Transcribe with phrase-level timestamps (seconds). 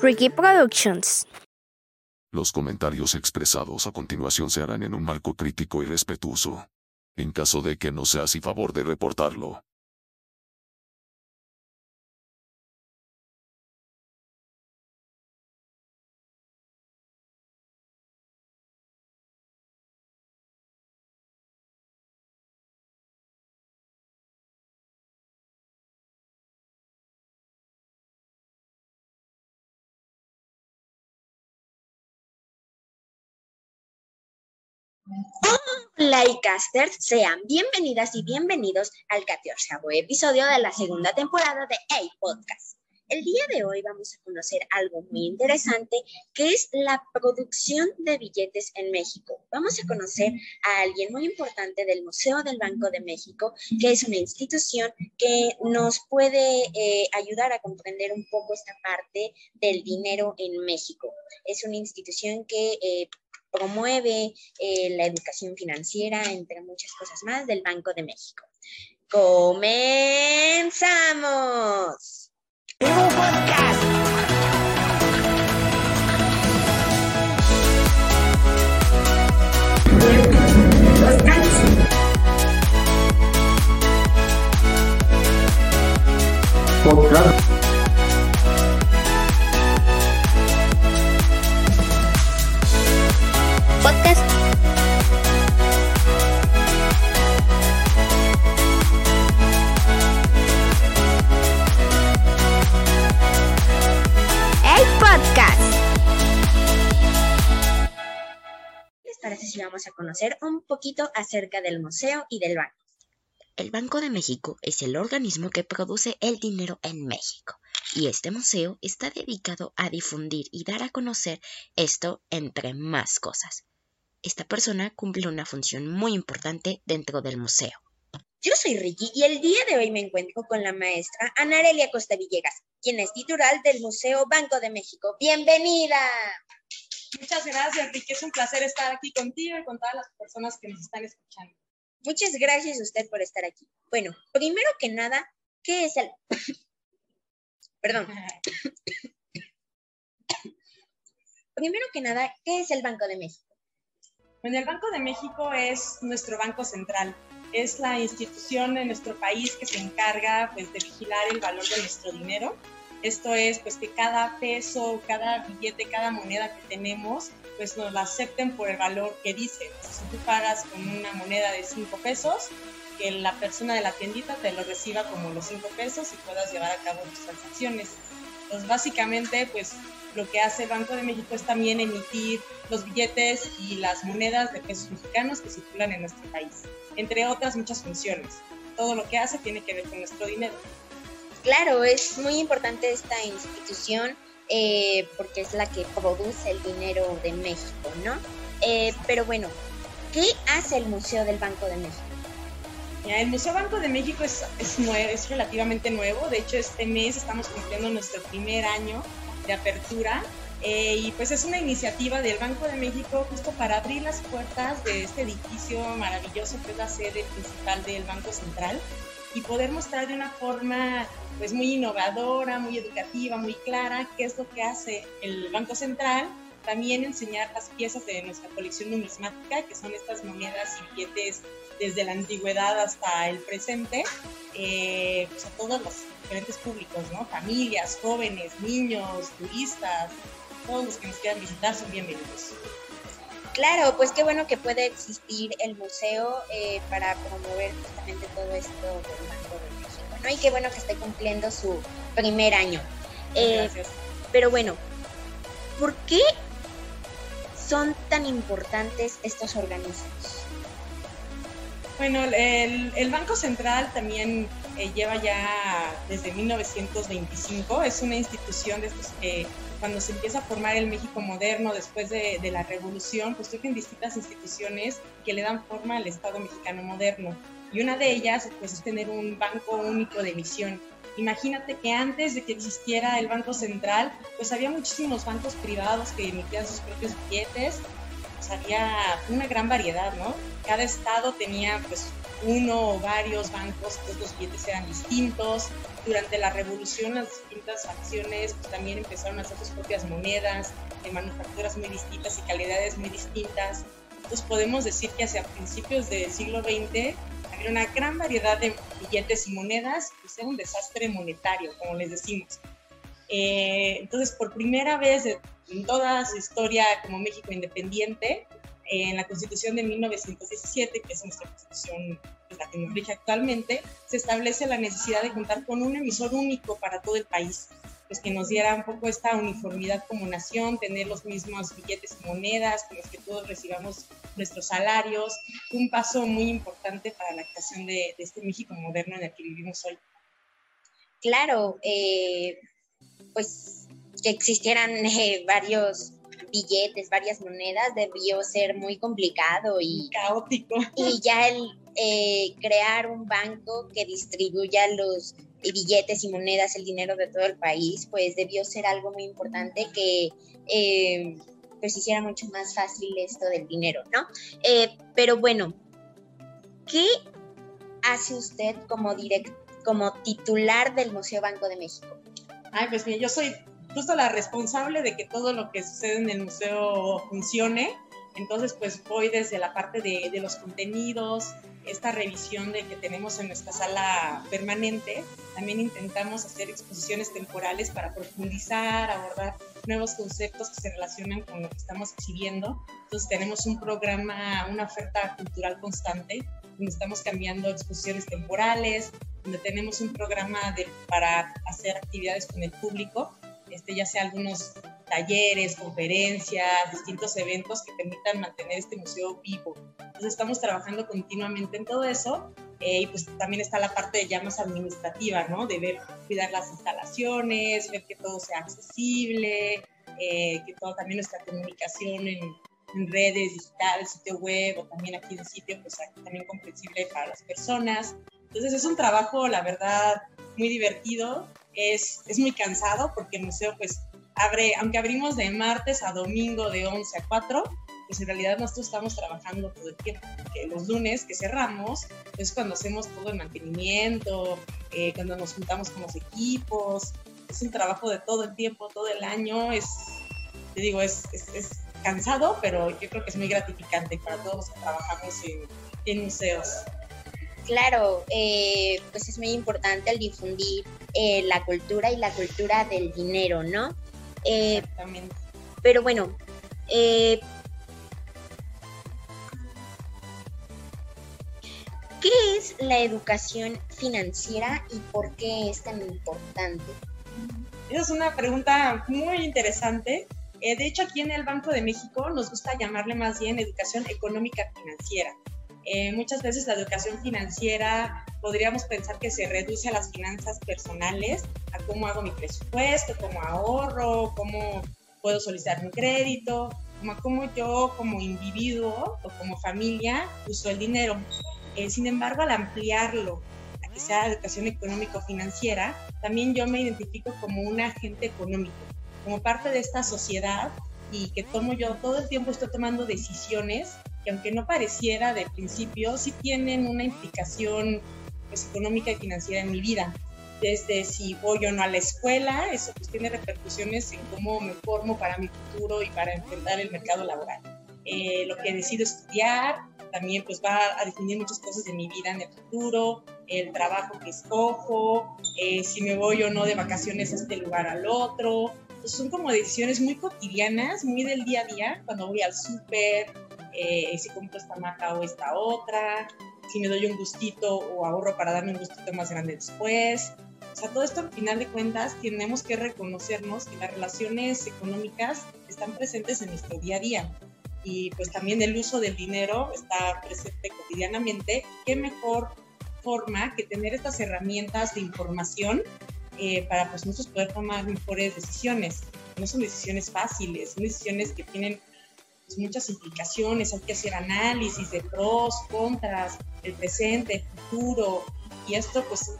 [0.00, 1.26] Ricky Productions.
[2.32, 6.68] Los comentarios expresados a continuación se harán en un marco crítico y respetuoso.
[7.16, 9.64] En caso de que no sea así favor de reportarlo.
[36.00, 42.00] Hola casters, sean bienvenidas y bienvenidos al 14 episodio de la segunda temporada de A
[42.20, 42.78] Podcast.
[43.08, 45.96] El día de hoy vamos a conocer algo muy interesante
[46.34, 49.44] que es la producción de billetes en México.
[49.50, 50.30] Vamos a conocer
[50.62, 55.56] a alguien muy importante del Museo del Banco de México, que es una institución que
[55.64, 61.12] nos puede eh, ayudar a comprender un poco esta parte del dinero en México.
[61.44, 63.08] Es una institución que eh,
[63.50, 68.44] promueve eh, la educación financiera, entre muchas cosas más, del Banco de México.
[69.10, 70.68] ¡Comenzamos!
[86.84, 87.47] podcast!
[109.28, 112.74] Parece si vamos a conocer un poquito acerca del museo y del banco?
[113.56, 117.60] El Banco de México es el organismo que produce el dinero en México
[117.94, 121.42] y este museo está dedicado a difundir y dar a conocer
[121.76, 123.64] esto entre más cosas.
[124.22, 127.78] Esta persona cumple una función muy importante dentro del museo.
[128.40, 132.16] Yo soy Ricky y el día de hoy me encuentro con la maestra Anarelia Costa
[132.16, 135.16] Villegas, quien es titular del Museo Banco de México.
[135.20, 136.00] ¡Bienvenida!
[137.20, 138.12] Muchas gracias, Ricky.
[138.12, 141.54] Es un placer estar aquí contigo y con todas las personas que nos están escuchando.
[142.04, 143.68] Muchas gracias a usted por estar aquí.
[143.90, 145.28] Bueno, primero que nada,
[145.62, 146.10] ¿qué es el...
[147.80, 148.08] Perdón.
[151.54, 153.56] Primero que nada, ¿qué es el Banco de México?
[154.42, 157.16] Bueno, el Banco de México es nuestro banco central.
[157.52, 161.78] Es la institución en nuestro país que se encarga pues, de vigilar el valor de
[161.78, 162.56] nuestro dinero.
[163.02, 168.02] Esto es pues que cada peso, cada billete, cada moneda que tenemos, pues nos la
[168.02, 169.70] acepten por el valor que dice.
[169.82, 172.48] Si tú pagas con una moneda de 5 pesos,
[172.98, 176.52] que la persona de la tiendita te lo reciba como los 5 pesos y puedas
[176.52, 177.90] llevar a cabo tus transacciones.
[178.66, 179.72] Básicamente, pues
[180.14, 184.52] lo que hace el Banco de México es también emitir los billetes y las monedas
[184.52, 186.62] de pesos mexicanos que circulan en nuestro país,
[186.96, 188.38] entre otras muchas funciones.
[188.76, 190.54] Todo lo que hace tiene que ver con nuestro dinero.
[191.42, 194.16] Claro, es muy importante esta institución
[194.48, 198.14] eh, porque es la que produce el dinero de México, ¿no?
[198.60, 199.48] Eh, pero bueno,
[200.12, 202.02] ¿qué hace el Museo del Banco de México?
[203.06, 206.28] El Museo Banco de México es, es, nuevo, es relativamente nuevo.
[206.28, 209.02] De hecho, este mes estamos cumpliendo nuestro primer año
[209.46, 210.22] de apertura.
[210.60, 214.82] Eh, y pues es una iniciativa del Banco de México justo para abrir las puertas
[214.82, 218.80] de este edificio maravilloso que es la sede principal del Banco Central
[219.38, 221.06] y poder mostrar de una forma
[221.38, 226.28] pues muy innovadora, muy educativa, muy clara qué es lo que hace el Banco Central.
[226.64, 231.42] También enseñar las piezas de nuestra colección numismática, que son estas monedas y billetes
[231.78, 234.02] desde la antigüedad hasta el presente,
[234.54, 237.24] eh, pues a todos los diferentes públicos, ¿no?
[237.26, 240.10] Familias, jóvenes, niños, turistas,
[240.66, 242.54] todos los que nos quieran visitar son bienvenidos.
[243.58, 249.02] Claro, pues qué bueno que puede existir el museo eh, para promover justamente todo esto
[249.02, 250.30] del Banco de México, ¿no?
[250.30, 251.82] Y qué bueno que esté cumpliendo su
[252.14, 252.80] primer año.
[253.34, 253.88] Eh, Gracias.
[254.30, 254.76] pero bueno,
[255.76, 256.20] ¿por qué
[257.52, 260.46] son tan importantes estos organismos?
[261.98, 268.86] Bueno, el, el Banco Central también eh, lleva ya desde 1925, es una institución de
[268.86, 269.46] estos que
[269.80, 274.16] cuando se empieza a formar el México moderno después de, la revolución, pues surgen distintas
[274.16, 277.36] instituciones que le dan forma al Estado mexicano moderno.
[277.72, 280.80] Y una de ellas pues, es tener un banco único de emisión.
[281.16, 286.28] Imagínate que antes de que existiera el Banco Central, pues había muchísimos bancos privados que
[286.28, 287.80] emitían sus propios billetes,
[288.36, 288.96] pues había
[289.28, 290.34] una gran variedad, ¿no?
[290.64, 292.06] Cada estado tenía pues
[292.42, 295.68] uno o varios bancos, pues los billetes eran distintos.
[296.06, 301.10] Durante la revolución las distintas acciones pues, también empezaron a hacer sus propias monedas, de
[301.10, 303.84] manufacturas muy distintas y calidades muy distintas.
[304.16, 307.16] Entonces podemos decir que hacia principios del siglo XX
[307.52, 312.10] había una gran variedad de billetes y monedas, pues era un desastre monetario, como les
[312.10, 312.60] decimos.
[313.28, 315.24] Eh, entonces, por primera vez
[315.70, 318.46] en toda su historia como México independiente,
[318.90, 322.18] en la Constitución de 1917, que es nuestra Constitución
[322.58, 326.76] la que nos rige actualmente, se establece la necesidad de contar con un emisor único
[326.76, 327.68] para todo el país,
[328.06, 332.26] pues que nos diera un poco esta uniformidad como nación, tener los mismos billetes y
[332.26, 334.06] monedas con los que todos recibamos
[334.36, 335.38] nuestros salarios,
[335.72, 339.84] un paso muy importante para la creación de, este México moderno en el que vivimos
[339.84, 339.98] hoy.
[341.20, 342.58] Claro, eh,
[343.34, 343.88] pues
[344.22, 346.12] que existieran eh, varios
[346.50, 350.76] billetes, varias monedas, debió ser muy complicado y caótico.
[350.96, 357.16] Y ya el eh, crear un banco que distribuya los billetes y monedas, el dinero
[357.16, 360.28] de todo el país, pues debió ser algo muy importante que
[360.68, 361.36] eh,
[361.80, 364.26] pues hiciera mucho más fácil esto del dinero, ¿no?
[364.62, 365.74] Eh, pero bueno,
[366.86, 367.06] ¿qué
[368.02, 369.52] hace usted como direct,
[369.84, 372.06] como titular del Museo Banco de México?
[372.72, 373.54] Ay, pues mira, yo soy
[373.94, 377.90] justo la responsable de que todo lo que sucede en el museo funcione.
[378.36, 381.54] Entonces, pues voy desde la parte de, de los contenidos,
[381.88, 385.24] esta revisión de que tenemos en nuestra sala permanente.
[385.54, 389.56] También intentamos hacer exposiciones temporales para profundizar, abordar
[389.86, 392.84] nuevos conceptos que se relacionan con lo que estamos exhibiendo.
[393.04, 396.46] Entonces tenemos un programa, una oferta cultural constante,
[396.76, 399.10] donde estamos cambiando exposiciones temporales,
[399.42, 403.37] donde tenemos un programa de, para hacer actividades con el público
[403.70, 404.74] este, ya sea algunos
[405.08, 409.74] talleres, conferencias, distintos eventos que permitan mantener este museo vivo.
[409.98, 414.42] Entonces estamos trabajando continuamente en todo eso eh, y pues también está la parte ya
[414.42, 415.66] más administrativa, ¿no?
[415.66, 419.82] De ver, cuidar las instalaciones, ver que todo sea accesible,
[420.18, 422.40] eh, que todo también nuestra comunicación en,
[422.94, 427.28] en, redes digitales, sitio web o también aquí en el sitio, pues también comprensible para
[427.28, 428.16] las personas.
[428.48, 430.22] Entonces es un trabajo, la verdad,
[430.58, 434.00] muy divertido es, es muy cansado porque el museo pues
[434.34, 437.64] abre, aunque abrimos de martes a domingo de 11 a 4,
[438.08, 442.06] pues en realidad nosotros estamos trabajando todo el tiempo, porque los lunes que cerramos
[442.38, 444.58] es cuando hacemos todo el mantenimiento,
[444.92, 447.12] eh, cuando nos juntamos con los equipos,
[447.48, 449.86] es un trabajo de todo el tiempo, todo el año, es,
[450.74, 451.70] te digo, es, es,
[452.04, 455.62] cansado, pero yo creo que es muy gratificante para todos los que trabajamos en,
[456.04, 456.68] en museos.
[457.68, 463.12] Claro, eh, pues es muy importante el difundir eh, la cultura y la cultura del
[463.12, 463.94] dinero, ¿no?
[464.42, 465.36] Eh, Exactamente.
[465.82, 466.34] Pero bueno,
[466.88, 467.40] ¿qué
[472.56, 476.84] es la educación financiera y por qué es tan importante?
[477.90, 480.26] Esa es una pregunta muy interesante.
[480.58, 484.72] de hecho, aquí en el Banco de México nos gusta llamarle más bien educación económica
[484.74, 485.36] financiera
[485.90, 491.44] eh, muchas veces la educación financiera podríamos pensar que se reduce a las finanzas personales,
[491.72, 494.82] a cómo hago mi presupuesto, cómo ahorro, cómo
[495.22, 496.68] puedo solicitar un crédito,
[496.98, 501.16] como a cómo yo como individuo o como familia uso el dinero.
[501.74, 503.40] Eh, sin embargo, al ampliarlo
[503.82, 508.76] a que sea educación económico-financiera, también yo me identifico como un agente económico,
[509.24, 510.70] como parte de esta sociedad
[511.12, 513.96] y que tomo yo todo el tiempo estoy tomando decisiones
[514.28, 518.02] que aunque no pareciera de principio, sí tienen una implicación
[518.48, 520.12] pues, económica y financiera en mi vida.
[520.60, 524.74] Desde si voy o no a la escuela, eso pues tiene repercusiones en cómo me
[524.74, 527.60] formo para mi futuro y para enfrentar el mercado laboral.
[528.04, 529.76] Eh, lo que decido estudiar
[530.12, 534.18] también pues va a definir muchas cosas de mi vida en el futuro, el trabajo
[534.18, 538.74] que escojo, eh, si me voy o no de vacaciones a este lugar al otro.
[539.04, 543.47] Son como decisiones muy cotidianas, muy del día a día, cuando voy al súper,
[543.78, 546.28] eh, si compro esta marca o esta otra,
[546.72, 550.32] si me doy un gustito o ahorro para darme un gustito más grande después.
[550.72, 555.44] O sea, todo esto al final de cuentas tenemos que reconocernos que las relaciones económicas
[555.68, 557.32] están presentes en nuestro día a día
[557.84, 561.64] y pues también el uso del dinero está presente cotidianamente.
[561.86, 562.48] ¿Qué mejor
[563.02, 565.82] forma que tener estas herramientas de información
[566.38, 569.02] eh, para pues nosotros poder tomar mejores decisiones?
[569.38, 571.80] No son decisiones fáciles, son decisiones que tienen
[572.48, 578.24] pues, muchas implicaciones, hay que hacer análisis de pros, contras, el presente, el futuro,
[578.66, 579.32] y esto pues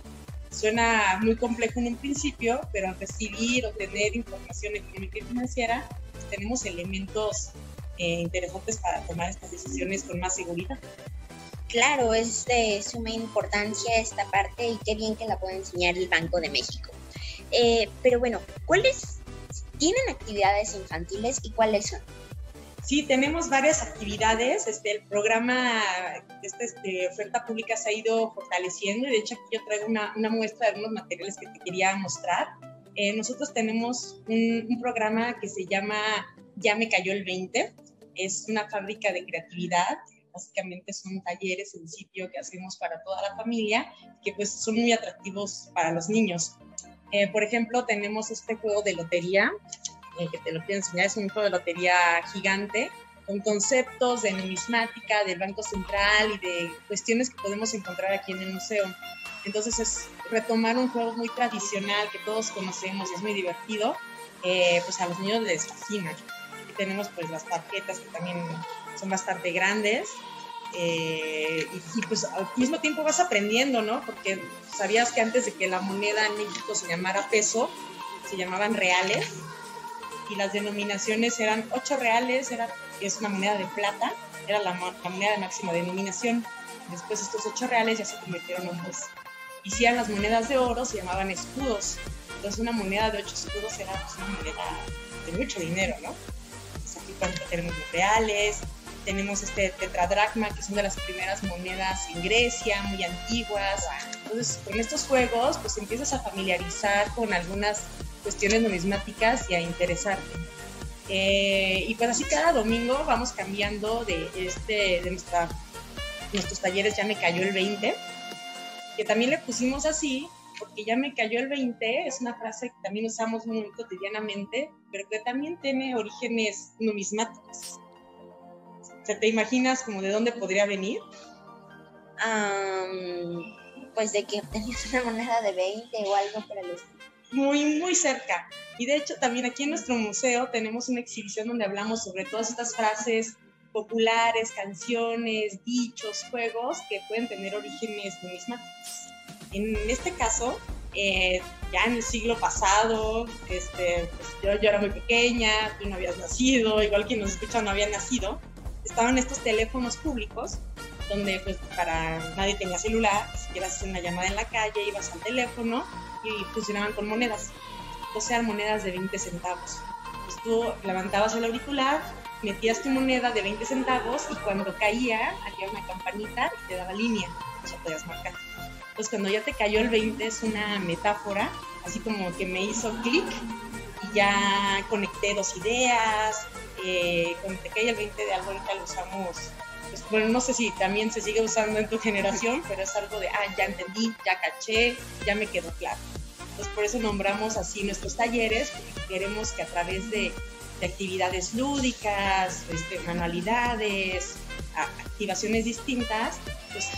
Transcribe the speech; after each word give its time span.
suena 0.50 1.18
muy 1.22 1.36
complejo 1.36 1.80
en 1.80 1.88
un 1.88 1.96
principio, 1.96 2.60
pero 2.72 2.88
al 2.88 3.00
recibir 3.00 3.64
o 3.64 3.70
tener 3.72 4.14
información 4.14 4.76
económica 4.76 5.18
y 5.18 5.22
financiera, 5.22 5.88
pues, 6.12 6.24
tenemos 6.30 6.64
elementos 6.66 7.50
eh, 7.96 8.20
interesantes 8.20 8.76
para 8.76 9.00
tomar 9.06 9.30
estas 9.30 9.50
decisiones 9.50 10.04
con 10.04 10.20
más 10.20 10.34
seguridad. 10.36 10.78
Claro, 11.68 12.14
es 12.14 12.44
de 12.46 12.82
suma 12.82 13.10
importancia 13.10 13.96
esta 13.96 14.24
parte 14.30 14.68
y 14.68 14.78
qué 14.84 14.94
bien 14.94 15.16
que 15.16 15.26
la 15.26 15.38
puede 15.38 15.56
enseñar 15.56 15.96
el 15.96 16.08
Banco 16.08 16.40
de 16.40 16.50
México. 16.50 16.90
Eh, 17.52 17.88
pero 18.02 18.18
bueno, 18.18 18.40
¿cuáles 18.66 19.18
tienen 19.78 20.02
actividades 20.10 20.74
infantiles 20.74 21.40
y 21.42 21.50
cuáles 21.50 21.86
son? 21.86 22.00
Sí, 22.88 23.02
tenemos 23.02 23.50
varias 23.50 23.82
actividades. 23.82 24.66
Este, 24.66 24.92
el 24.92 25.02
programa 25.08 25.82
este, 26.42 26.68
de 26.82 27.06
oferta 27.08 27.44
pública 27.44 27.76
se 27.76 27.90
ha 27.90 27.92
ido 27.92 28.32
fortaleciendo 28.32 29.06
de 29.06 29.18
hecho 29.18 29.34
aquí 29.34 29.58
yo 29.58 29.64
traigo 29.66 29.88
una, 29.88 30.14
una 30.16 30.30
muestra 30.30 30.68
de 30.68 30.76
algunos 30.76 30.92
materiales 30.92 31.36
que 31.36 31.48
te 31.48 31.58
quería 31.58 31.94
mostrar. 31.96 32.46
Eh, 32.94 33.14
nosotros 33.14 33.52
tenemos 33.52 34.22
un, 34.26 34.66
un, 34.70 34.80
programa 34.80 35.38
que 35.38 35.48
se 35.48 35.66
llama 35.66 35.98
Ya 36.56 36.76
me 36.76 36.88
cayó 36.88 37.12
el 37.12 37.24
20. 37.24 37.74
Es 38.14 38.46
una 38.48 38.70
fábrica 38.70 39.12
de 39.12 39.26
creatividad. 39.26 39.98
Básicamente 40.32 40.94
son 40.94 41.22
talleres 41.22 41.74
en 41.74 41.86
sitio 41.90 42.30
que 42.30 42.38
hacemos 42.38 42.78
para 42.78 43.02
toda 43.02 43.20
la 43.20 43.36
familia 43.36 43.92
que 44.24 44.32
pues 44.32 44.48
son 44.48 44.76
muy 44.76 44.92
atractivos 44.92 45.70
para 45.74 45.92
los 45.92 46.08
niños. 46.08 46.56
Eh, 47.12 47.28
por 47.28 47.42
ejemplo, 47.42 47.84
tenemos 47.84 48.30
este 48.30 48.54
juego 48.54 48.80
de 48.80 48.94
lotería, 48.94 49.52
eh, 50.18 50.28
que 50.30 50.38
te 50.38 50.52
lo 50.52 50.60
quiero 50.64 50.76
enseñar, 50.78 51.06
es 51.06 51.16
un 51.16 51.28
juego 51.28 51.44
de 51.44 51.50
lotería 51.50 51.94
gigante, 52.32 52.90
con 53.26 53.40
conceptos 53.40 54.22
de 54.22 54.32
numismática, 54.32 55.22
del 55.24 55.38
Banco 55.38 55.62
Central 55.62 56.32
y 56.34 56.38
de 56.38 56.72
cuestiones 56.88 57.28
que 57.30 57.36
podemos 57.42 57.74
encontrar 57.74 58.12
aquí 58.12 58.32
en 58.32 58.40
el 58.40 58.54
museo. 58.54 58.86
Entonces 59.44 59.78
es 59.78 60.08
retomar 60.30 60.76
un 60.78 60.88
juego 60.88 61.12
muy 61.12 61.28
tradicional 61.28 62.08
que 62.10 62.18
todos 62.20 62.50
conocemos 62.50 63.10
y 63.10 63.14
es 63.14 63.22
muy 63.22 63.34
divertido, 63.34 63.96
eh, 64.44 64.80
pues 64.84 65.00
a 65.00 65.08
los 65.08 65.18
niños 65.20 65.42
les 65.42 65.66
fascina. 65.66 66.10
Y 66.70 66.72
tenemos 66.72 67.08
pues 67.10 67.28
las 67.28 67.44
tarjetas 67.44 68.00
que 68.00 68.08
también 68.08 68.38
son 68.98 69.10
bastante 69.10 69.52
grandes 69.52 70.08
eh, 70.74 71.66
y, 71.94 72.00
pues 72.02 72.24
al 72.24 72.48
mismo 72.56 72.80
tiempo 72.80 73.02
vas 73.02 73.20
aprendiendo, 73.20 73.82
¿no? 73.82 74.04
Porque 74.04 74.42
sabías 74.74 75.12
que 75.12 75.20
antes 75.20 75.46
de 75.46 75.52
que 75.54 75.66
la 75.66 75.80
moneda 75.80 76.26
en 76.26 76.36
México 76.36 76.74
se 76.74 76.88
llamara 76.88 77.28
peso, 77.28 77.70
se 78.28 78.36
llamaban 78.36 78.74
reales 78.74 79.26
y 80.30 80.34
las 80.36 80.52
denominaciones 80.52 81.38
eran 81.40 81.64
8 81.72 81.96
reales, 81.96 82.50
era, 82.50 82.68
es 83.00 83.18
una 83.18 83.28
moneda 83.28 83.56
de 83.56 83.66
plata, 83.66 84.12
era 84.46 84.60
la, 84.60 84.74
moneda 84.74 85.32
de 85.32 85.38
máxima 85.38 85.72
denominación. 85.72 86.44
Después 86.90 87.20
estos 87.20 87.46
8 87.46 87.66
reales 87.66 87.98
ya 87.98 88.04
se 88.04 88.16
convirtieron 88.18 88.68
en 88.68 88.82
dos. 88.84 89.02
Y 89.64 89.70
si 89.70 89.84
eran 89.84 89.96
las 89.96 90.08
monedas 90.08 90.48
de 90.48 90.58
oro, 90.58 90.84
se 90.84 90.98
llamaban 90.98 91.30
escudos. 91.30 91.96
Entonces 92.36 92.60
una 92.60 92.72
moneda 92.72 93.10
de 93.10 93.18
8 93.18 93.34
escudos 93.34 93.78
era 93.78 93.92
pues, 93.92 94.16
una 94.16 94.38
moneda 94.38 94.64
de 95.26 95.32
mucho 95.32 95.60
dinero, 95.60 95.96
¿no? 96.02 96.14
Entonces 96.74 97.02
aquí 97.02 97.42
tenemos 97.50 97.76
los 97.76 97.92
reales, 97.92 98.60
tenemos 99.04 99.42
este 99.42 99.70
tetradracma, 99.70 100.50
que 100.50 100.62
son 100.62 100.74
de 100.74 100.82
las 100.82 100.96
primeras 101.00 101.42
monedas 101.42 102.08
en 102.10 102.22
Grecia, 102.22 102.82
muy 102.82 103.02
antiguas. 103.02 103.86
Entonces, 104.24 104.60
con 104.64 104.78
estos 104.78 105.04
juegos, 105.04 105.56
pues 105.58 105.78
empiezas 105.78 106.12
a 106.12 106.20
familiarizar 106.20 107.10
con 107.14 107.32
algunas 107.32 107.84
cuestiones 108.22 108.62
numismáticas 108.62 109.48
y 109.50 109.54
a 109.54 109.60
interesarte. 109.60 110.22
Eh, 111.08 111.84
y 111.88 111.94
pues 111.94 112.10
así 112.10 112.24
cada 112.24 112.52
domingo 112.52 113.02
vamos 113.06 113.32
cambiando 113.32 114.04
de, 114.04 114.28
este, 114.36 115.00
de 115.02 115.10
nuestros 115.10 116.60
talleres, 116.60 116.96
ya 116.96 117.04
me 117.04 117.16
cayó 117.16 117.42
el 117.42 117.52
20, 117.52 117.94
que 118.96 119.04
también 119.04 119.30
le 119.30 119.38
pusimos 119.38 119.86
así, 119.86 120.28
porque 120.58 120.84
ya 120.84 120.96
me 120.96 121.14
cayó 121.14 121.38
el 121.38 121.48
20, 121.48 122.06
es 122.06 122.20
una 122.20 122.34
frase 122.34 122.68
que 122.68 122.76
también 122.82 123.06
usamos 123.06 123.46
muy 123.46 123.70
cotidianamente, 123.70 124.70
pero 124.92 125.08
que 125.08 125.20
también 125.20 125.58
tiene 125.60 125.96
orígenes 125.96 126.72
numismáticos 126.78 127.78
te 129.14 129.28
imaginas 129.28 129.82
como 129.82 130.02
de 130.02 130.10
dónde 130.10 130.32
podría 130.32 130.66
venir? 130.66 131.00
pues 133.94 134.12
de 134.12 134.24
que 134.24 134.42
tenías 134.52 134.86
una 134.92 135.04
moneda 135.04 135.40
de 135.40 135.52
20 135.52 135.96
o 136.06 136.14
algo 136.14 136.48
para 136.48 136.62
los 136.62 136.82
Muy, 137.30 137.78
muy 137.78 137.94
cerca. 137.94 138.48
Y 138.78 138.86
de 138.86 138.96
hecho 138.96 139.14
también 139.16 139.46
aquí 139.46 139.64
en 139.64 139.70
nuestro 139.70 139.94
museo 139.96 140.48
tenemos 140.48 140.88
una 140.88 141.00
exhibición 141.00 141.48
donde 141.48 141.64
hablamos 141.64 142.04
sobre 142.04 142.24
todas 142.24 142.50
estas 142.50 142.74
frases 142.74 143.36
populares, 143.72 144.52
canciones, 144.52 145.62
dichos, 145.64 146.24
juegos 146.30 146.78
que 146.88 147.00
pueden 147.08 147.28
tener 147.28 147.54
orígenes 147.54 148.14
numismáticos. 148.22 148.72
En 149.52 149.76
este 149.88 150.12
caso, 150.12 150.58
eh, 150.94 151.40
ya 151.72 151.84
en 151.84 151.94
el 151.94 152.02
siglo 152.02 152.38
pasado, 152.38 153.26
este, 153.50 154.08
pues 154.16 154.28
yo, 154.42 154.60
yo, 154.60 154.68
era 154.68 154.78
muy 154.78 154.90
pequeña, 154.90 155.52
tú 155.78 155.88
no 155.88 155.96
habías 155.96 156.16
nacido, 156.16 156.82
igual 156.82 157.06
quien 157.06 157.20
nos 157.20 157.32
escucha 157.32 157.62
no 157.62 157.70
había 157.70 157.88
nacido, 157.88 158.40
estaban 158.84 159.18
estos 159.18 159.38
teléfonos 159.38 159.96
públicos 159.96 160.58
donde 161.08 161.40
pues 161.40 161.56
para 161.76 162.18
nadie 162.36 162.54
tenía 162.54 162.78
celular, 162.78 163.26
si 163.36 163.48
quieres 163.52 163.72
hacer 163.72 163.88
una 163.88 164.00
llamada 164.00 164.28
en 164.28 164.36
la 164.36 164.44
calle, 164.44 164.84
ibas 164.86 165.12
al 165.12 165.20
teléfono 165.20 165.84
y 166.24 166.44
funcionaban 166.52 166.92
con 166.92 167.08
monedas, 167.08 167.50
o 168.14 168.20
sea, 168.20 168.42
monedas 168.42 168.84
de 168.84 168.92
20 168.92 169.18
centavos. 169.18 169.78
Pues 170.24 170.42
tú 170.42 170.72
levantabas 170.84 171.34
el 171.34 171.44
auricular, 171.44 172.02
metías 172.42 172.82
tu 172.82 172.90
moneda 172.90 173.30
de 173.30 173.42
20 173.42 173.64
centavos 173.64 174.26
y 174.30 174.34
cuando 174.36 174.74
caía, 174.76 175.34
había 175.46 175.70
una 175.70 175.86
campanita 175.86 176.52
y 176.64 176.68
te 176.68 176.76
daba 176.76 176.92
línea, 176.92 177.28
sea, 177.68 177.78
podías 177.78 178.06
marcar. 178.06 178.34
Entonces 178.90 179.10
cuando 179.10 179.28
ya 179.28 179.42
te 179.42 179.52
cayó 179.52 179.80
el 179.80 179.88
20 179.88 180.26
es 180.26 180.42
una 180.42 180.78
metáfora, 180.80 181.50
así 181.84 182.00
como 182.00 182.36
que 182.36 182.46
me 182.46 182.62
hizo 182.62 182.92
clic 183.02 183.24
y 184.02 184.14
ya 184.14 184.84
conecté 184.88 185.34
dos 185.34 185.56
ideas, 185.56 186.46
eh, 186.84 187.36
cuando 187.42 187.60
te 187.62 187.68
cae 187.68 187.90
el 187.90 187.96
20 187.96 188.24
de 188.24 188.34
algo 188.34 188.50
ahorita 188.50 188.74
lo 188.74 188.84
usamos, 188.84 189.50
pues, 190.00 190.10
bueno, 190.10 190.28
no 190.28 190.40
sé 190.40 190.54
si 190.54 190.70
también 190.72 191.10
se 191.12 191.20
sigue 191.20 191.42
usando 191.42 191.78
en 191.78 191.88
tu 191.88 191.98
generación, 191.98 192.62
pero 192.68 192.82
es 192.82 192.94
algo 192.96 193.18
de, 193.20 193.28
ah, 193.28 193.54
ya 193.56 193.64
entendí, 193.64 194.12
ya 194.24 194.40
caché, 194.40 194.96
ya 195.26 195.34
me 195.34 195.46
quedó 195.46 195.70
claro. 195.72 195.98
Entonces 196.50 196.74
por 196.74 196.84
eso 196.84 196.98
nombramos 196.98 197.56
así 197.56 197.84
nuestros 197.84 198.16
talleres, 198.16 198.70
porque 198.70 199.14
queremos 199.14 199.52
que 199.52 199.62
a 199.62 199.66
través 199.66 200.10
de, 200.10 200.32
de 200.80 200.86
actividades 200.86 201.54
lúdicas, 201.54 202.64
este, 202.72 202.98
manualidades, 203.00 204.34
activaciones 204.74 205.64
distintas, 205.64 206.36
pues 206.72 206.88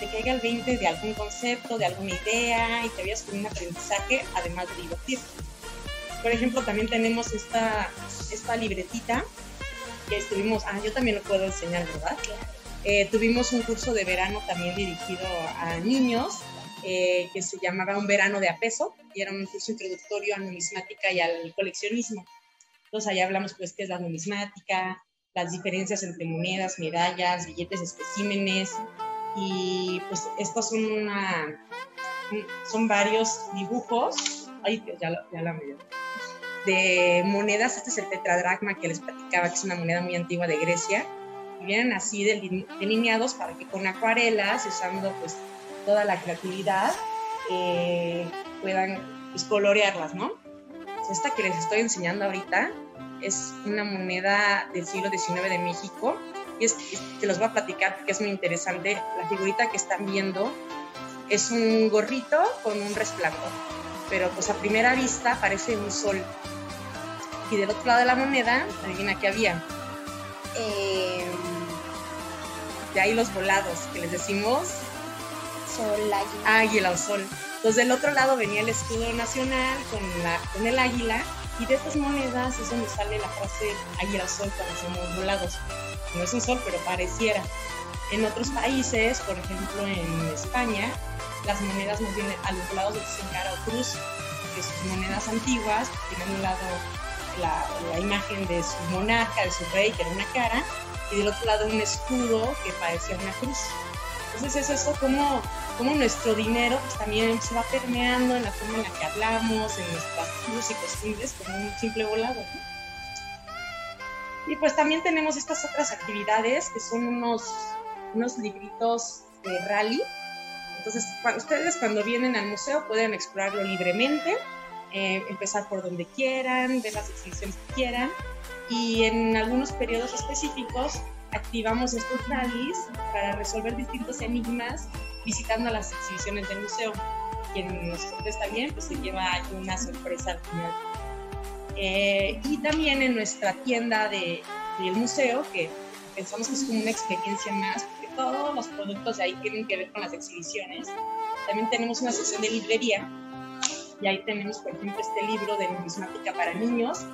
te 0.00 0.08
caiga 0.08 0.32
el 0.32 0.40
20 0.40 0.76
de 0.76 0.86
algún 0.86 1.14
concepto, 1.14 1.78
de 1.78 1.86
alguna 1.86 2.12
idea 2.12 2.84
y 2.84 2.88
te 2.90 3.02
veas 3.04 3.22
con 3.22 3.38
un 3.38 3.46
aprendizaje, 3.46 4.24
además 4.34 4.68
de 4.68 4.82
divertirte. 4.82 5.24
Por 6.22 6.32
ejemplo, 6.32 6.62
también 6.62 6.88
tenemos 6.88 7.32
esta, 7.32 7.90
esta 8.30 8.56
libretita 8.56 9.24
que 10.08 10.18
estuvimos, 10.18 10.64
ah, 10.66 10.80
yo 10.84 10.92
también 10.92 11.16
lo 11.16 11.22
puedo 11.22 11.44
enseñar, 11.44 11.86
¿verdad? 11.86 12.16
Eh, 12.84 13.08
tuvimos 13.10 13.52
un 13.52 13.62
curso 13.62 13.94
de 13.94 14.04
verano 14.04 14.42
también 14.46 14.74
dirigido 14.74 15.26
a 15.58 15.78
niños 15.78 16.40
eh, 16.82 17.30
que 17.32 17.40
se 17.40 17.56
llamaba 17.62 17.96
Un 17.96 18.06
verano 18.06 18.40
de 18.40 18.50
apeso 18.50 18.94
y 19.14 19.22
era 19.22 19.32
un 19.32 19.46
curso 19.46 19.72
introductorio 19.72 20.34
a 20.34 20.38
numismática 20.38 21.10
y 21.10 21.20
al 21.20 21.54
coleccionismo. 21.54 22.26
Entonces 22.84 23.10
ahí 23.10 23.20
hablamos 23.20 23.54
pues 23.54 23.72
qué 23.72 23.84
es 23.84 23.88
la 23.88 23.98
numismática, 23.98 25.02
las 25.34 25.50
diferencias 25.50 26.02
entre 26.02 26.26
monedas, 26.26 26.78
medallas, 26.78 27.46
billetes, 27.46 27.80
especímenes 27.80 28.72
y 29.34 30.00
pues 30.08 30.28
estos 30.38 30.68
son 30.68 30.84
una, 30.84 31.66
son 32.70 32.86
varios 32.86 33.40
dibujos. 33.54 34.50
Ay, 34.62 34.82
ya, 35.00 35.10
ya 35.32 35.42
la 35.42 35.52
me 35.54 35.76
de 36.66 37.22
monedas, 37.24 37.76
este 37.76 37.90
es 37.90 37.98
el 37.98 38.08
tetradracma 38.08 38.74
que 38.74 38.88
les 38.88 39.00
platicaba, 39.00 39.48
que 39.48 39.54
es 39.54 39.64
una 39.64 39.74
moneda 39.74 40.00
muy 40.00 40.16
antigua 40.16 40.46
de 40.46 40.56
Grecia, 40.56 41.06
y 41.60 41.66
vienen 41.66 41.92
así 41.92 42.24
delineados 42.24 43.34
para 43.34 43.54
que 43.54 43.66
con 43.66 43.86
acuarelas, 43.86 44.66
usando 44.66 45.12
pues 45.20 45.36
toda 45.84 46.04
la 46.04 46.20
creatividad, 46.20 46.92
eh, 47.50 48.26
puedan 48.62 48.98
pues, 49.30 49.44
colorearlas, 49.44 50.14
¿no? 50.14 50.32
Esta 51.10 51.30
que 51.30 51.42
les 51.42 51.56
estoy 51.58 51.80
enseñando 51.80 52.24
ahorita 52.24 52.70
es 53.20 53.52
una 53.66 53.84
moneda 53.84 54.68
del 54.72 54.86
siglo 54.86 55.10
XIX 55.10 55.48
de 55.50 55.58
México, 55.58 56.16
y 56.60 56.64
es, 56.64 56.76
que 57.20 57.26
los 57.26 57.38
voy 57.38 57.48
a 57.48 57.52
platicar 57.52 57.96
porque 57.96 58.12
es 58.12 58.20
muy 58.20 58.30
interesante. 58.30 59.00
La 59.18 59.28
figurita 59.28 59.68
que 59.70 59.76
están 59.76 60.06
viendo 60.06 60.52
es 61.28 61.50
un 61.50 61.88
gorrito 61.88 62.38
con 62.62 62.80
un 62.80 62.94
resplandor, 62.94 63.50
pero 64.14 64.30
pues 64.30 64.48
a 64.48 64.54
primera 64.54 64.94
vista 64.94 65.40
parece 65.40 65.76
un 65.76 65.90
sol 65.90 66.22
y 67.50 67.56
del 67.56 67.68
otro 67.68 67.84
lado 67.84 67.98
de 67.98 68.04
la 68.04 68.14
moneda, 68.14 68.64
adivina 68.84 69.18
qué 69.18 69.26
había. 69.26 69.60
Eh, 70.54 71.26
de 72.94 73.00
ahí 73.00 73.12
los 73.12 73.34
volados, 73.34 73.76
que 73.92 73.98
les 73.98 74.12
decimos. 74.12 74.68
Sol, 75.76 76.12
águila. 76.12 76.58
Águila 76.60 76.90
o 76.92 76.96
sol. 76.96 77.26
Entonces 77.56 77.74
del 77.74 77.90
otro 77.90 78.12
lado 78.12 78.36
venía 78.36 78.60
el 78.60 78.68
escudo 78.68 79.12
nacional 79.14 79.76
con, 79.90 80.22
la, 80.22 80.38
con 80.52 80.64
el 80.64 80.78
águila. 80.78 81.20
Y 81.58 81.66
de 81.66 81.74
estas 81.74 81.96
monedas 81.96 82.56
es 82.60 82.70
donde 82.70 82.88
sale 82.88 83.18
la 83.18 83.28
frase 83.28 83.74
águila 84.00 84.22
o 84.22 84.28
sol 84.28 84.52
cuando 84.56 84.80
somos 84.80 85.16
volados. 85.16 85.58
No 86.14 86.22
es 86.22 86.32
un 86.32 86.40
sol, 86.40 86.60
pero 86.64 86.78
pareciera. 86.84 87.42
En 88.12 88.24
otros 88.24 88.50
países, 88.50 89.18
por 89.22 89.36
ejemplo 89.36 89.84
en 89.88 90.28
España, 90.32 90.88
las 91.46 91.60
monedas 91.60 92.00
más 92.00 92.14
bien 92.14 92.26
a 92.44 92.52
los 92.52 92.74
lados 92.74 92.94
dicen 92.94 93.26
cara 93.32 93.52
o 93.52 93.70
cruz, 93.70 93.96
porque 94.42 94.62
sus 94.62 94.84
monedas 94.90 95.28
antiguas 95.28 95.88
tienen 96.08 96.36
un 96.36 96.42
lado 96.42 96.66
la, 97.38 97.98
imagen 97.98 98.46
de 98.46 98.62
su 98.62 98.76
monarca, 98.90 99.42
de 99.42 99.50
su 99.50 99.64
rey, 99.72 99.92
que 99.92 100.02
era 100.02 100.10
una 100.10 100.26
cara, 100.32 100.62
y 101.12 101.16
del 101.16 101.28
otro 101.28 101.44
lado 101.46 101.66
un 101.66 101.80
escudo 101.80 102.54
que 102.64 102.72
parecía 102.72 103.16
una 103.16 103.32
cruz. 103.34 103.58
Entonces 104.34 104.68
es 104.68 104.80
eso 104.80 104.96
como, 104.98 105.40
como 105.78 105.94
nuestro 105.94 106.34
dinero 106.34 106.78
pues, 106.80 106.98
también 106.98 107.40
se 107.40 107.54
va 107.54 107.62
permeando 107.70 108.36
en 108.36 108.42
la 108.42 108.50
forma 108.50 108.78
en 108.78 108.82
la 108.82 108.90
que 108.98 109.04
hablamos, 109.04 109.78
en 109.78 109.92
nuestras 109.92 110.28
usos 110.48 110.70
y 110.70 110.74
costumbres, 110.74 111.34
como 111.38 111.56
un 111.56 111.72
simple 111.78 112.04
volado. 112.04 112.40
Y 114.46 114.56
pues 114.56 114.76
también 114.76 115.02
tenemos 115.02 115.36
estas 115.36 115.64
otras 115.64 115.92
actividades 115.92 116.68
que 116.70 116.80
son 116.80 117.06
unos, 117.06 117.54
unos 118.14 118.36
libritos 118.38 119.22
de 119.42 119.58
rally. 119.66 120.02
Entonces, 120.84 121.06
ustedes 121.36 121.76
cuando 121.78 122.04
vienen 122.04 122.36
al 122.36 122.46
museo 122.46 122.86
pueden 122.86 123.14
explorarlo 123.14 123.62
libremente, 123.62 124.36
eh, 124.92 125.22
empezar 125.30 125.66
por 125.68 125.82
donde 125.82 126.04
quieran, 126.04 126.82
ver 126.82 126.92
las 126.92 127.08
exhibiciones 127.08 127.56
que 127.56 127.74
quieran 127.74 128.10
y 128.68 129.04
en 129.04 129.34
algunos 129.36 129.72
periodos 129.72 130.12
específicos 130.12 131.00
activamos 131.32 131.94
estos 131.94 132.28
rallies 132.28 132.76
para 133.12 133.34
resolver 133.36 133.74
distintos 133.76 134.20
enigmas 134.20 134.88
visitando 135.24 135.70
las 135.70 135.90
exhibiciones 135.92 136.48
del 136.48 136.60
museo. 136.60 136.92
Quien 137.54 137.88
nos 137.88 138.04
contesta 138.04 138.46
bien, 138.48 138.72
pues 138.72 138.86
se 138.86 138.96
lleva 138.96 139.42
una 139.56 139.78
sorpresa 139.78 140.32
al 140.32 140.40
final. 140.40 140.72
Eh, 141.76 142.40
y 142.44 142.58
también 142.58 143.00
en 143.02 143.14
nuestra 143.14 143.54
tienda 143.64 144.08
de, 144.08 144.42
del 144.78 144.92
museo, 144.92 145.44
que 145.52 145.70
pensamos 146.14 146.48
que 146.48 146.54
es 146.54 146.64
como 146.64 146.80
una 146.80 146.90
experiencia 146.90 147.52
más, 147.52 147.86
todos 148.14 148.54
los 148.54 148.66
productos 148.68 149.16
de 149.16 149.24
ahí 149.24 149.34
tienen 149.42 149.66
que 149.66 149.76
ver 149.76 149.92
con 149.92 150.02
las 150.02 150.12
exhibiciones. 150.12 150.88
También 151.46 151.68
tenemos 151.70 152.00
una 152.00 152.12
sección 152.12 152.42
de 152.42 152.50
librería 152.50 153.08
y 154.00 154.06
ahí 154.06 154.22
tenemos, 154.24 154.58
por 154.58 154.74
ejemplo, 154.74 155.00
este 155.00 155.26
libro 155.26 155.56
de 155.56 155.68
numismática 155.68 156.32
para 156.32 156.54
niños, 156.54 157.06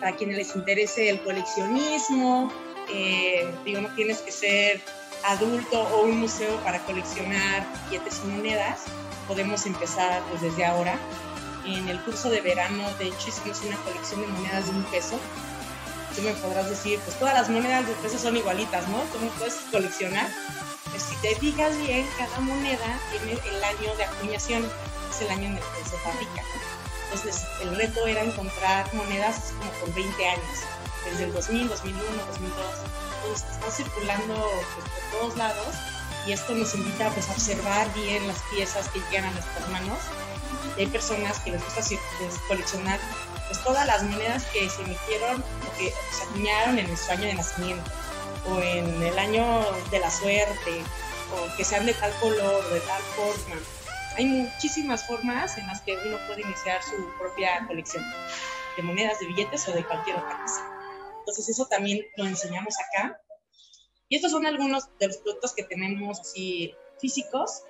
para 0.00 0.14
quienes 0.16 0.36
les 0.36 0.54
interese 0.54 1.08
el 1.08 1.20
coleccionismo, 1.22 2.52
eh, 2.92 3.48
digo, 3.64 3.80
no 3.80 3.88
tienes 3.94 4.20
que 4.20 4.30
ser 4.30 4.80
adulto 5.24 5.82
o 5.82 6.04
un 6.04 6.20
museo 6.20 6.56
para 6.58 6.78
coleccionar 6.84 7.66
billetes 7.90 8.20
y 8.24 8.28
monedas, 8.28 8.84
podemos 9.26 9.66
empezar 9.66 10.22
pues, 10.30 10.42
desde 10.42 10.64
ahora. 10.64 10.98
En 11.64 11.88
el 11.88 12.00
curso 12.02 12.30
de 12.30 12.40
verano, 12.40 12.84
de 12.98 13.08
hecho, 13.08 13.28
hicimos 13.28 13.60
una 13.64 13.76
colección 13.78 14.20
de 14.20 14.28
monedas 14.28 14.66
de 14.66 14.70
un 14.70 14.84
peso. 14.84 15.18
Tú 16.16 16.22
me 16.22 16.32
podrás 16.32 16.70
decir, 16.70 16.98
pues 17.04 17.18
todas 17.18 17.34
las 17.34 17.50
monedas 17.50 17.86
de 17.86 17.92
peso 17.94 18.18
son 18.18 18.36
igualitas, 18.36 18.88
¿no? 18.88 18.98
¿Cómo 19.12 19.30
puedes 19.38 19.54
coleccionar? 19.70 20.26
Pues 20.90 21.02
si 21.02 21.14
te 21.16 21.34
fijas 21.36 21.76
bien, 21.76 22.08
cada 22.16 22.40
moneda 22.40 22.98
tiene 23.10 23.32
el 23.32 23.64
año 23.64 23.94
de 23.96 24.04
acuñación, 24.04 24.66
es 25.10 25.20
el 25.20 25.30
año 25.30 25.44
en 25.44 25.56
el 25.56 25.62
que 25.62 25.90
se 25.90 25.96
fabrica. 25.98 26.42
Entonces, 27.04 27.44
el 27.60 27.76
reto 27.76 28.06
era 28.06 28.22
encontrar 28.22 28.92
monedas 28.94 29.52
como 29.58 29.70
por 29.72 29.94
20 29.94 30.26
años 30.26 30.58
desde 31.04 31.24
el 31.24 31.32
2000, 31.34 31.68
2001, 31.68 32.02
2002, 32.28 32.66
pues, 33.26 33.44
está 33.52 33.70
circulando 33.70 34.34
pues, 34.74 34.88
por 34.88 35.20
todos 35.20 35.36
lados 35.36 35.74
y 36.26 36.32
esto 36.32 36.54
nos 36.54 36.74
invita 36.74 37.10
pues, 37.10 37.28
a 37.28 37.32
observar 37.32 37.92
bien 37.94 38.26
las 38.26 38.40
piezas 38.50 38.88
que 38.88 39.00
llegan 39.10 39.24
a 39.26 39.30
nuestras 39.32 39.68
manos. 39.68 39.98
hay 40.76 40.86
personas 40.86 41.38
que 41.40 41.52
les 41.52 41.62
gusta 41.62 41.82
coleccionar 42.48 42.98
pues, 43.46 43.62
todas 43.62 43.86
las 43.86 44.02
monedas 44.02 44.44
que 44.46 44.68
se 44.68 44.82
emitieron 44.82 45.42
o 45.42 45.78
que 45.78 45.92
se 46.10 46.22
acuñaron 46.24 46.78
en 46.78 46.88
nuestro 46.88 47.14
año 47.14 47.24
de 47.24 47.34
nacimiento 47.34 47.90
o 48.48 48.60
en 48.60 49.02
el 49.02 49.18
año 49.18 49.64
de 49.90 49.98
la 49.98 50.10
suerte 50.10 50.82
o 51.32 51.56
que 51.56 51.64
sean 51.64 51.86
de 51.86 51.94
tal 51.94 52.12
color, 52.20 52.68
de 52.70 52.80
tal 52.80 53.02
forma. 53.02 53.56
Hay 54.16 54.24
muchísimas 54.24 55.06
formas 55.06 55.58
en 55.58 55.66
las 55.66 55.80
que 55.82 55.96
uno 55.96 56.18
puede 56.26 56.42
iniciar 56.42 56.82
su 56.82 57.10
propia 57.18 57.66
colección 57.66 58.04
de 58.76 58.82
monedas, 58.82 59.18
de 59.20 59.26
billetes 59.26 59.68
o 59.68 59.72
de 59.72 59.84
cualquier 59.84 60.16
otra 60.16 60.40
cosa. 60.42 60.76
Entonces 61.18 61.48
eso 61.48 61.66
también 61.66 62.06
lo 62.16 62.24
enseñamos 62.24 62.74
acá. 62.78 63.20
Y 64.08 64.16
estos 64.16 64.30
son 64.30 64.46
algunos 64.46 64.88
de 64.98 65.08
los 65.08 65.16
productos 65.18 65.52
que 65.52 65.64
tenemos 65.64 66.20
así 66.20 66.74
físicos. 67.00 67.62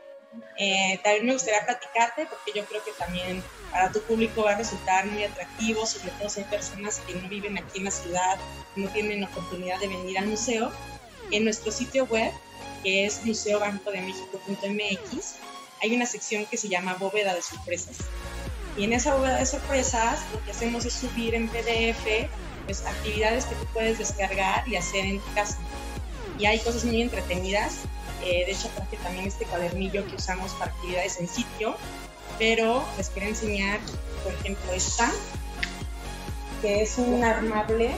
Eh, 0.59 1.01
también 1.03 1.27
me 1.27 1.33
gustaría 1.33 1.65
platicarte 1.65 2.27
porque 2.27 2.53
yo 2.55 2.65
creo 2.65 2.85
que 2.85 2.93
también 2.93 3.43
para 3.71 3.91
tu 3.93 4.01
público 4.03 4.45
va 4.45 4.53
a 4.53 4.57
resultar 4.57 5.07
muy 5.07 5.25
atractivo, 5.25 5.85
sobre 5.87 6.11
todo 6.13 6.31
si 6.31 6.41
hay 6.41 6.47
personas 6.47 7.01
que 7.07 7.15
no 7.15 7.29
viven 7.29 7.59
aquí 7.59 7.79
en 7.79 7.85
la 7.85 7.91
ciudad, 7.91 8.39
no 8.75 8.89
tienen 8.91 9.25
oportunidad 9.25 9.79
de 9.81 9.89
venir 9.89 10.19
al 10.19 10.27
museo. 10.27 10.73
En 11.31 11.45
nuestro 11.45 11.71
sitio 11.73 12.05
web, 12.07 12.33
que 12.83 13.07
es 13.07 13.25
museobancodemexico.mx, 13.25 15.35
hay 15.83 15.95
una 15.95 16.07
sección 16.07 16.47
que 16.47 16.57
se 16.57 16.69
llama 16.69 16.95
bóveda 16.95 17.35
de 17.35 17.43
sorpresas. 17.43 17.99
Y 18.77 18.85
en 18.85 18.93
esa 18.93 19.15
bóveda 19.15 19.39
de 19.39 19.47
sorpresas 19.47 20.21
lo 20.33 20.45
que 20.45 20.51
hacemos 20.51 20.85
es 20.85 20.93
subir 20.93 21.35
en 21.35 21.49
PDF 21.49 22.29
pues, 22.67 22.85
actividades 22.85 23.47
que 23.47 23.55
tú 23.55 23.67
puedes 23.73 23.99
descargar 23.99 24.67
y 24.69 24.77
hacer 24.77 25.05
en 25.05 25.21
tu 25.21 25.35
casa. 25.35 25.59
Y 26.39 26.47
hay 26.47 26.59
cosas 26.61 26.85
muy 26.85 27.03
entretenidas. 27.03 27.79
Eh, 28.27 28.45
de 28.45 28.53
hecho, 28.53 28.69
traje 28.75 28.97
también 28.97 29.27
este 29.27 29.45
cuadernillo 29.45 30.05
que 30.09 30.17
usamos 30.17 30.51
para 30.55 30.73
actividades 30.73 31.21
en 31.21 31.29
sitio. 31.29 31.77
Pero 32.41 32.85
les 32.99 33.09
quiero 33.11 33.29
enseñar, 33.29 33.79
por 34.25 34.35
ejemplo, 34.35 34.73
esta, 34.73 35.13
que 36.61 36.83
es 36.83 36.99
un 36.99 37.23
armable, 37.23 37.95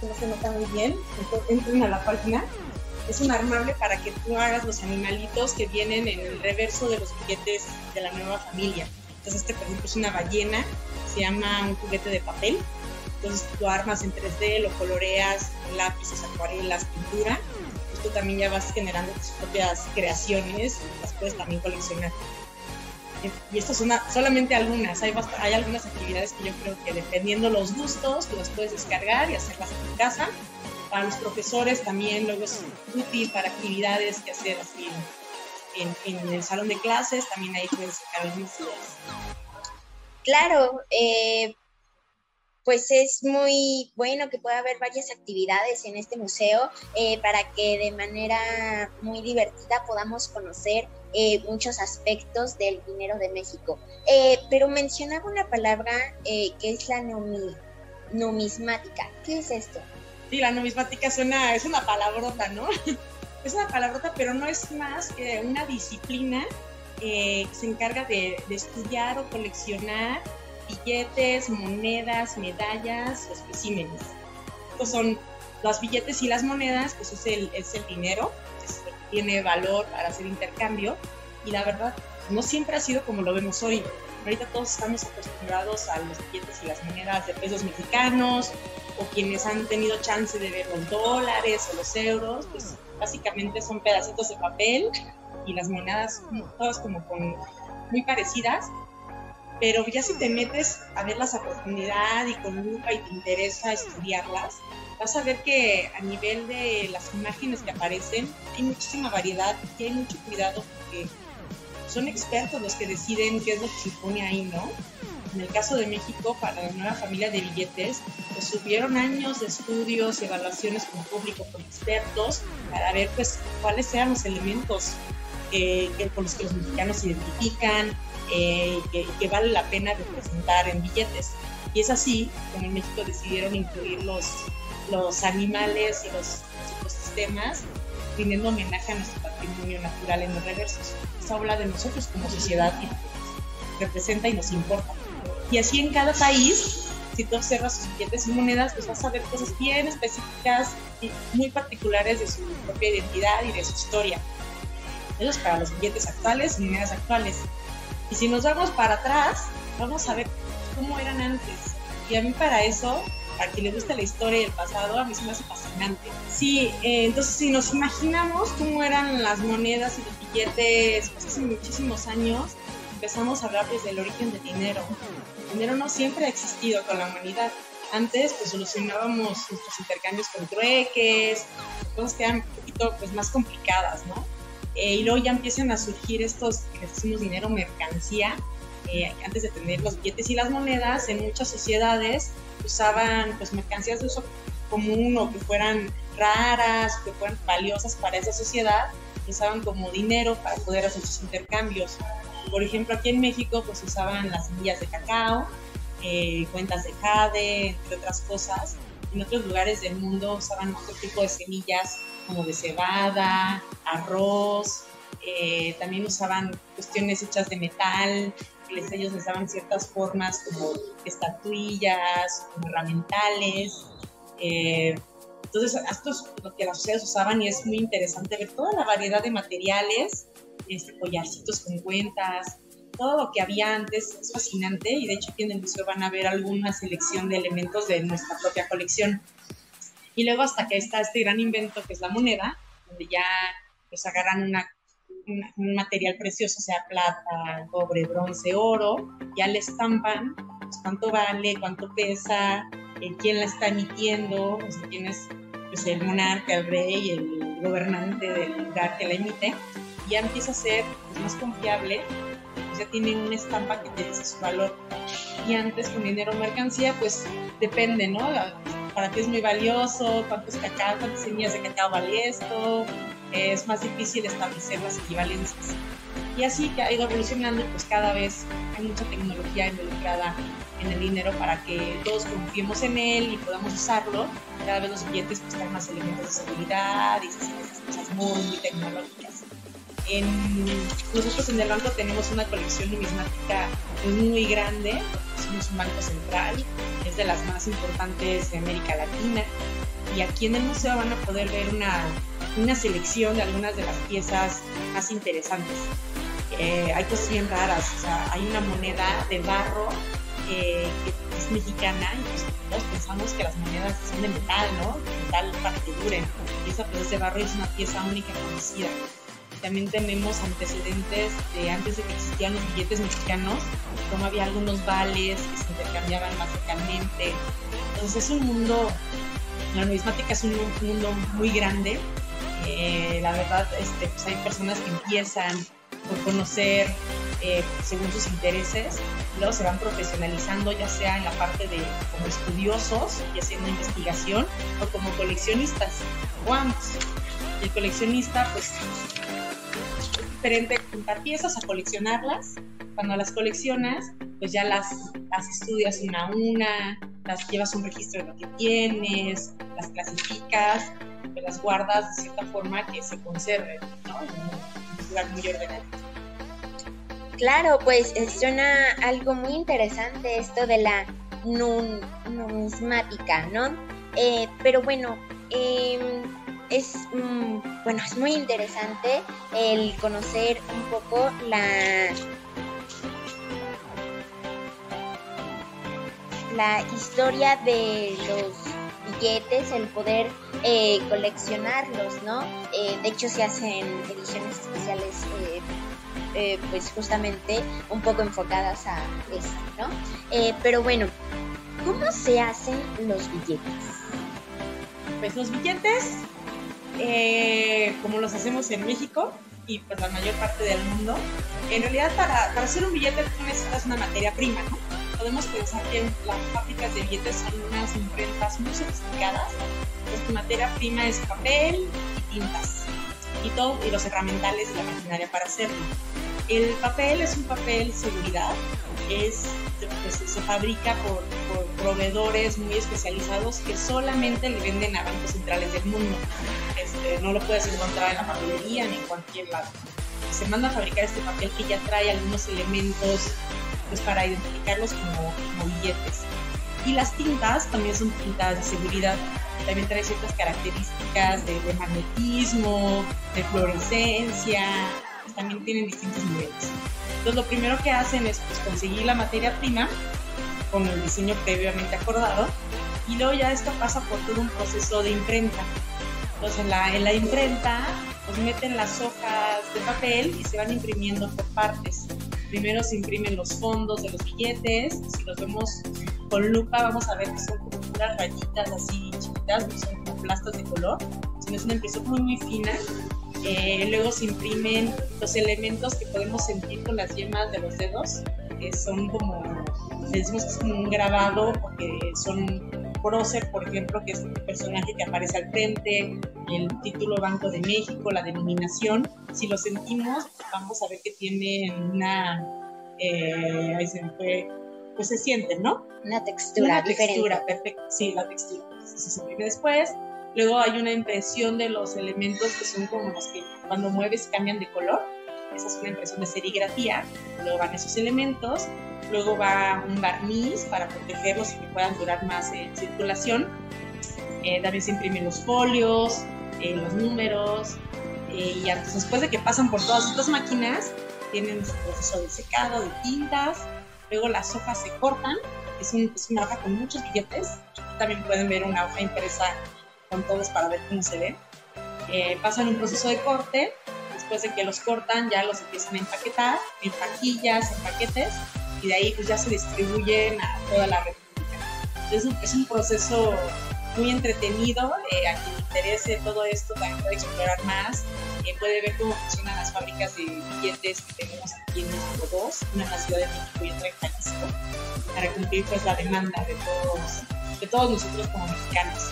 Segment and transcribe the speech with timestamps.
[0.00, 0.94] no se nota muy bien,
[1.48, 2.44] entren a la página.
[3.08, 6.98] Es un armable para que tú hagas los animalitos que vienen en el reverso de
[6.98, 8.86] los juguetes de la nueva familia.
[9.18, 10.64] Entonces, este, por ejemplo, es una ballena,
[11.12, 12.58] se llama un juguete de papel
[13.20, 17.40] entonces tú armas en 3D, lo coloreas lápices, acuarelas, pintura.
[18.02, 22.12] Tú también ya vas generando tus propias creaciones, las puedes también coleccionar.
[23.52, 27.74] Y estas son solamente algunas, hay, hay algunas actividades que yo creo que dependiendo los
[27.74, 30.28] gustos, tú las puedes descargar y hacerlas en tu casa.
[30.88, 32.60] Para los profesores también luego es
[32.94, 34.88] útil para actividades que hacer así
[35.76, 38.96] en, en, el salón de clases, también ahí puedes sacar algunas ideas.
[40.24, 41.54] Claro, eh,
[42.68, 47.78] pues es muy bueno que pueda haber varias actividades en este museo eh, para que
[47.78, 53.78] de manera muy divertida podamos conocer eh, muchos aspectos del dinero de México.
[54.06, 55.92] Eh, pero mencionaba una palabra
[56.24, 57.00] que es la
[58.12, 59.10] numismática.
[59.24, 59.80] ¿Qué es esto?
[60.28, 61.16] Sí, la numismática es
[61.64, 62.68] una palabrota, ¿no?
[63.44, 66.44] es una palabrota, pero no es más que una disciplina
[67.00, 70.20] que se encarga de estudiar o coleccionar
[70.68, 74.00] billetes, monedas, medallas, especímenes.
[74.72, 75.18] Estos son
[75.62, 78.32] los billetes y las monedas, pues es el, es el dinero,
[78.64, 80.96] es tiene valor para hacer intercambio
[81.44, 81.94] y la verdad
[82.30, 83.82] no siempre ha sido como lo vemos hoy.
[84.24, 88.50] Ahorita todos estamos acostumbrados a los billetes y las monedas de pesos mexicanos
[88.98, 93.80] o quienes han tenido chance de ver los dólares o los euros, pues básicamente son
[93.80, 94.90] pedacitos de papel
[95.46, 96.22] y las monedas
[96.58, 97.36] todas como con
[97.90, 98.66] muy parecidas,
[99.60, 103.72] pero ya si te metes a verlas a profundidad y con lupa y te interesa
[103.72, 104.54] estudiarlas,
[104.98, 109.84] vas a ver que a nivel de las imágenes que aparecen hay muchísima variedad y
[109.84, 111.08] hay mucho cuidado porque
[111.88, 114.70] son expertos los que deciden qué es lo que se pone ahí, ¿no?
[115.34, 118.00] En el caso de México, para la nueva familia de billetes,
[118.32, 123.92] pues tuvieron años de estudios y evaluaciones con público, con expertos, para ver pues cuáles
[123.92, 124.92] eran los elementos
[125.52, 127.96] eh, con los que los mexicanos se identifican,
[128.32, 131.32] eh, que, vale la pena representar en billetes.
[131.74, 134.26] Y es así como en México decidieron incluir los,
[134.90, 136.40] los animales y los
[136.78, 137.62] ecosistemas
[138.16, 140.92] rindiendo homenaje a nuestro patrimonio natural en los reversos.
[141.20, 144.92] Esto habla de nosotros como sociedad y representa y nos importa.
[145.50, 149.10] Y así en cada país, si tú observas sus billetes y monedas, pues vas a
[149.10, 154.20] ver cosas bien específicas y muy particulares de su propia identidad y de su historia.
[155.18, 157.36] Eso es para los billetes actuales y monedas actuales.
[158.10, 159.44] Y si nos vamos para atrás,
[159.78, 160.28] vamos a ver
[160.76, 161.56] cómo eran antes.
[162.08, 163.02] Y a mí para eso,
[163.36, 166.08] para quien le guste la historia y el pasado, a mí se me hace fascinante.
[166.30, 171.40] Sí, eh, entonces si nos imaginamos cómo eran las monedas y los billetes pues hace
[171.40, 172.52] muchísimos años,
[172.94, 174.82] empezamos a hablar desde el origen del dinero.
[175.46, 177.52] El dinero no siempre ha existido con la humanidad.
[177.92, 181.44] Antes pues solucionábamos nuestros intercambios con trueques,
[181.94, 184.37] cosas que eran un poquito pues, más complicadas, ¿no?
[184.78, 188.36] Eh, y luego ya empiezan a surgir estos que decimos dinero mercancía,
[188.90, 192.30] eh, antes de tener los billetes y las monedas, en muchas sociedades
[192.64, 194.22] usaban pues mercancías de uso
[194.70, 198.90] común o que fueran raras, que fueran valiosas para esa sociedad,
[199.26, 201.98] usaban como dinero para poder hacer sus intercambios.
[202.50, 205.46] Por ejemplo, aquí en México pues usaban las semillas de cacao,
[206.02, 208.76] eh, cuentas de jade, entre otras cosas.
[209.12, 214.84] En otros lugares del mundo usaban otro tipo de semillas como de cebada, arroz,
[215.26, 218.32] eh, también usaban cuestiones hechas de metal,
[218.92, 220.72] ellos les daban ciertas formas como
[221.04, 223.86] estatuillas, como herramientales.
[224.40, 224.94] Eh,
[225.44, 228.84] entonces, esto es lo que las sociedades usaban y es muy interesante ver toda la
[228.84, 230.28] variedad de materiales,
[230.68, 232.58] este, collarcitos con cuentas,
[232.98, 236.02] todo lo que había antes es fascinante y de hecho aquí en el museo van
[236.02, 239.22] a ver alguna selección de elementos de nuestra propia colección.
[240.18, 243.24] Y luego hasta que está este gran invento que es la moneda, donde ya
[243.88, 244.68] pues agarran una
[245.56, 251.94] un material precioso, sea plata, cobre, bronce, oro, ya le estampan pues, cuánto vale, cuánto
[251.94, 252.68] pesa,
[253.00, 255.28] eh, quién la está emitiendo, sea, quién es
[255.68, 259.54] pues, el monarca, el rey, el gobernante del lugar que la emite,
[260.06, 262.00] y ya empieza a ser pues, más confiable,
[262.54, 264.74] pues, ya tiene una estampa que te dice su valor.
[265.46, 267.24] Y antes con dinero mercancía, pues
[267.60, 268.28] depende, ¿no?
[268.98, 272.84] Para qué es muy valioso, cuántos cacao, cuántas semillas de cacao vale esto,
[273.30, 275.76] es más difícil establecer las equivalencias.
[276.36, 278.44] Y así que ha ido evolucionando, pues cada vez
[278.76, 280.34] hay mucha tecnología involucrada
[280.80, 284.26] en el dinero para que todos confiemos en él y podamos usarlo.
[284.66, 288.10] Cada vez los billetes pues traen más elementos de seguridad y se hacen esas cosas
[288.16, 289.44] muy, muy tecnológicas.
[291.14, 293.68] Nosotros en el banco tenemos una colección numismática
[294.06, 295.00] muy grande,
[295.42, 296.64] somos un banco central,
[297.06, 299.42] es de las más importantes de América Latina
[300.16, 302.04] y aquí en el museo van a poder ver una
[302.56, 304.60] una selección de algunas de las piezas
[304.92, 305.76] más interesantes.
[306.58, 309.88] Eh, hay cosas bien raras, o sea, hay una moneda de barro
[310.50, 314.96] eh, que es mexicana y pues todos pensamos que las monedas son de metal, ¿no?
[315.24, 316.24] metal para que duren.
[316.66, 318.88] Y esa pues, de barro es una pieza única conocida.
[319.62, 323.58] También tenemos antecedentes de antes de que existían los billetes mexicanos,
[324.10, 327.32] como había algunos vales que se intercambiaban más localmente.
[327.94, 328.90] Entonces es un mundo,
[329.74, 331.98] la numismática es un mundo muy grande
[332.66, 335.56] eh, la verdad, este, pues hay personas que empiezan
[336.08, 336.86] por conocer
[337.40, 338.98] eh, según sus intereses,
[339.38, 341.78] luego se van profesionalizando ya sea en la parte de
[342.12, 344.46] como estudiosos y haciendo investigación
[344.82, 345.98] o como coleccionistas
[346.50, 346.92] ambos.
[347.62, 349.37] El coleccionista pues es
[350.38, 352.54] diferente juntar piezas a coleccionarlas.
[352.94, 358.22] Cuando las coleccionas pues ya las, las estudias una a una, las llevas un registro
[358.22, 360.92] de lo que tienes, las clasificas
[361.42, 364.20] las guardas de cierta forma que se conserven, ¿no?
[364.20, 365.82] En un lugar muy ordenado.
[367.36, 371.06] Claro, pues eh, suena algo muy interesante esto de la
[371.44, 373.76] numismática, ¿no?
[374.16, 375.16] Eh, pero bueno,
[375.50, 376.22] em,
[376.70, 379.22] es, mm, bueno, es muy interesante
[379.54, 381.64] el conocer un poco la,
[386.54, 388.54] la historia de los
[389.12, 390.26] billetes, el poder
[390.64, 392.42] eh, coleccionarlos, ¿no?
[392.72, 395.14] Eh, de hecho se hacen ediciones especiales
[396.34, 398.98] eh, pues justamente un poco enfocadas a
[399.32, 399.88] esto, ¿no?
[400.62, 401.06] pero bueno,
[401.84, 402.78] ¿cómo se hacen
[403.08, 403.84] los billetes?
[405.20, 406.18] Pues los billetes,
[408.02, 409.32] como los hacemos en México
[409.66, 411.16] y pues la mayor parte del mundo,
[411.70, 414.78] en realidad para, para hacer un billete tú necesitas una materia prima, ¿no?
[415.18, 419.52] podemos pensar que las fábricas de billetes son unas imprentas muy sofisticadas.
[420.08, 422.84] Pues tu materia prima es papel y tintas
[423.44, 425.76] y todo y los herramientales y la maquinaria para hacerlo.
[426.48, 428.54] El papel es un papel seguridad,
[429.10, 429.44] es,
[430.02, 431.22] pues, se fabrica por,
[431.82, 436.16] proveedores muy especializados que solamente le venden a bancos centrales del mundo.
[437.08, 439.68] Este, no lo puedes encontrar en la papelería ni en cualquier lado.
[440.30, 443.32] Se manda a fabricar este papel que ya trae algunos elementos
[443.88, 446.22] pues, para identificarlos como, como billetes.
[446.86, 449.16] Y las tintas también son tintas de seguridad,
[449.66, 454.64] también traen ciertas características de, de magnetismo, de fluorescencia,
[455.24, 456.70] pues, también tienen distintos niveles.
[457.18, 459.88] Entonces lo primero que hacen es pues, conseguir la materia prima
[460.70, 462.46] con el diseño previamente acordado
[463.08, 465.62] y luego ya esto pasa por todo un proceso de imprenta.
[466.38, 467.84] Entonces en la, en la imprenta
[468.26, 472.06] pues meten las hojas de papel y se van imprimiendo por partes.
[472.48, 475.82] Primero se imprimen los fondos de los billetes, si los vemos
[476.30, 480.22] con lupa vamos a ver que son como unas rayitas así chiquitas, no son como
[480.22, 480.98] plastas de color,
[481.40, 482.72] sino es una impresión muy muy fina.
[483.44, 488.22] Eh, luego se imprimen los elementos que podemos sentir con las yemas de los dedos,
[488.60, 489.42] que son como,
[490.10, 492.70] decimos que es como un grabado, porque son
[493.02, 496.18] prócer, por ejemplo, que es el personaje que aparece al frente,
[496.52, 499.08] el título Banco de México, la denominación.
[499.32, 502.44] Si lo sentimos, vamos a ver que tiene una,
[502.98, 504.48] eh, ahí se fue,
[504.96, 505.86] pues se siente, ¿no?
[506.04, 507.82] Una textura Una textura, perfecto.
[507.88, 508.64] Sí, la textura.
[508.84, 509.90] Se imprime después.
[510.34, 514.58] Luego hay una impresión de los elementos que son como los que cuando mueves cambian
[514.58, 515.00] de color.
[515.58, 517.04] Esa es una impresión de serigrafía.
[517.42, 518.66] Luego van esos elementos.
[519.10, 523.48] Luego va un barniz para protegerlos y que puedan durar más en circulación.
[524.44, 526.22] Eh, también se imprimen los folios,
[526.60, 527.76] eh, los números.
[528.30, 530.92] eh, y antes, después de que pasan por todas estas máquinas,
[531.32, 533.62] tienen su proceso de secado, de tintas.
[534.10, 535.34] Luego las hojas se cortan.
[535.80, 537.48] Es, un- es una hoja con muchos billetes.
[537.98, 539.44] También pueden ver una hoja impresa
[540.10, 541.36] con todos para ver cómo se ve.
[542.12, 543.72] Eh, pasan un proceso de corte.
[544.28, 548.34] Después de que los cortan, ya los empiezan a empaquetar en paquillas, en paquetes.
[548.82, 551.56] Y de ahí pues ya se distribuyen a toda la República.
[552.12, 553.34] Es un, es un proceso
[553.96, 554.92] muy entretenido.
[555.10, 558.04] eh, a quien le interese todo esto también puede explorar más.
[558.44, 562.60] eh, puede ver cómo funcionan las fábricas de billetes que tenemos aquí en México dos,
[562.74, 566.44] una en la Ciudad de México y otra en Jalisco, para cumplir pues la demanda
[566.44, 567.22] de todos,
[567.60, 569.10] de todos nosotros como mexicanos.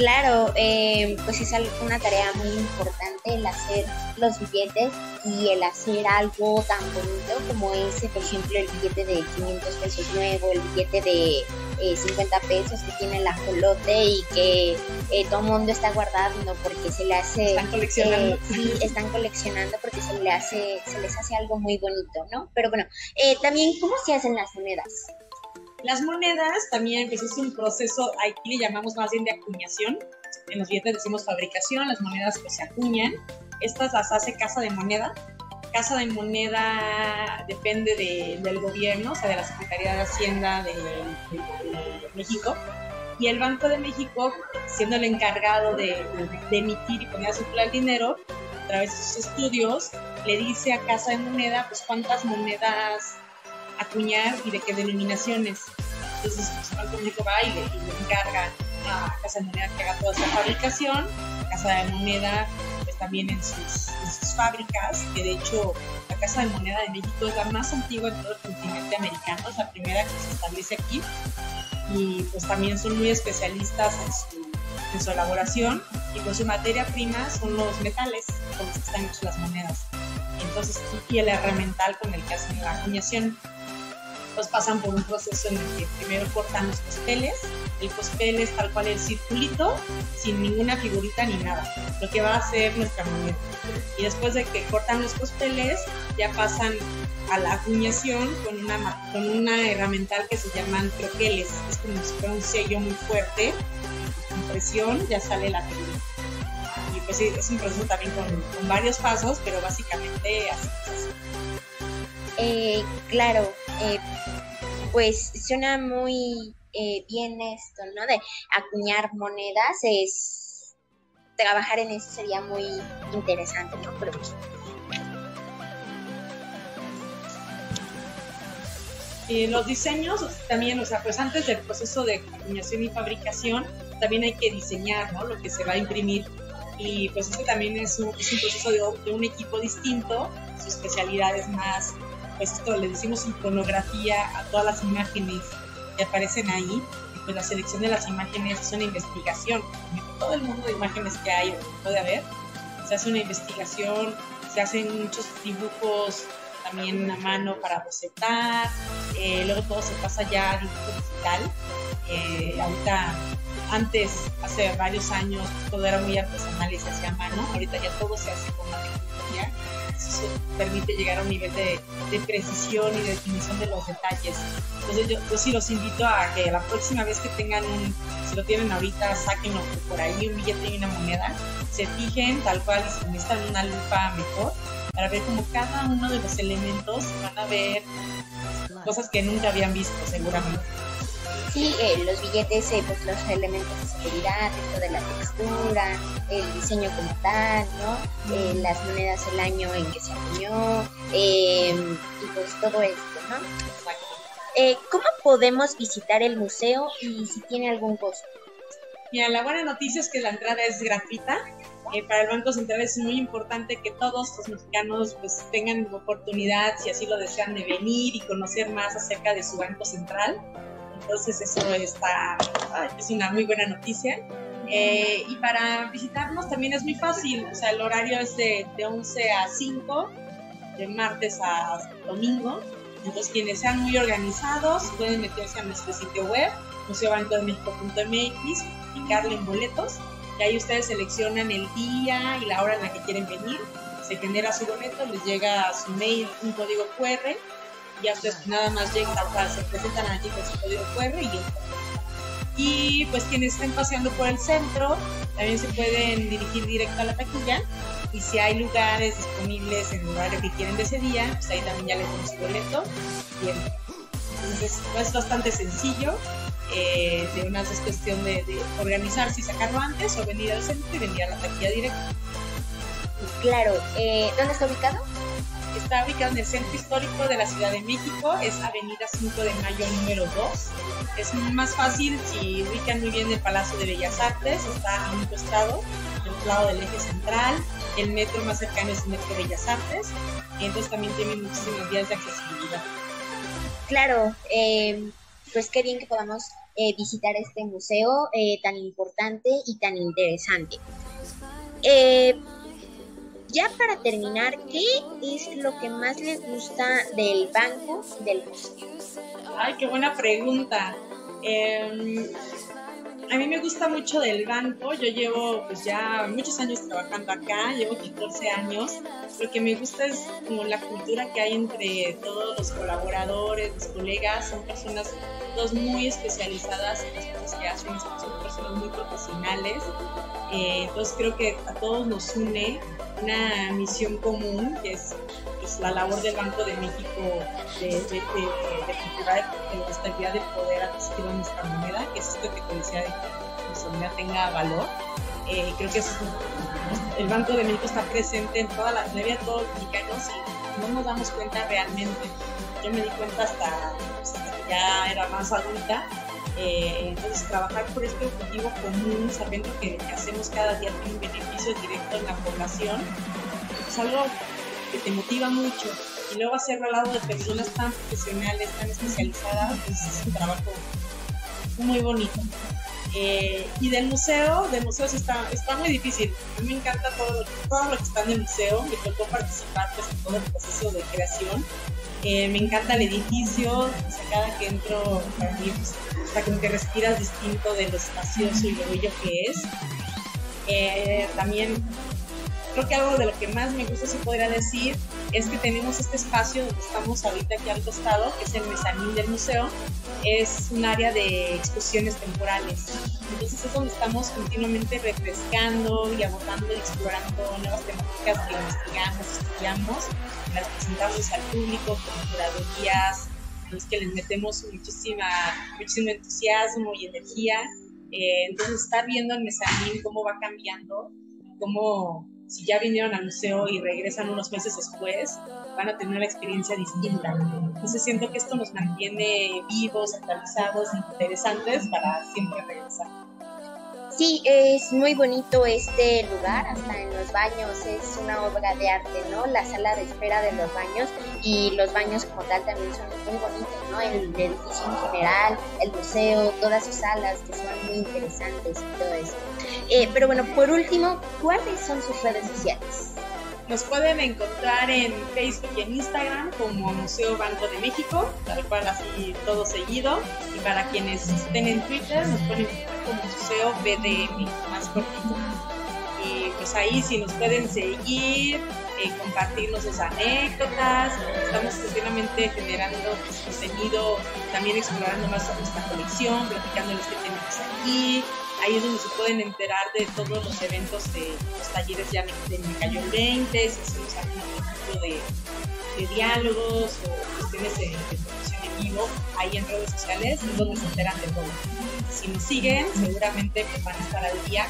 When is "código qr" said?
246.52-247.36, 250.60-251.22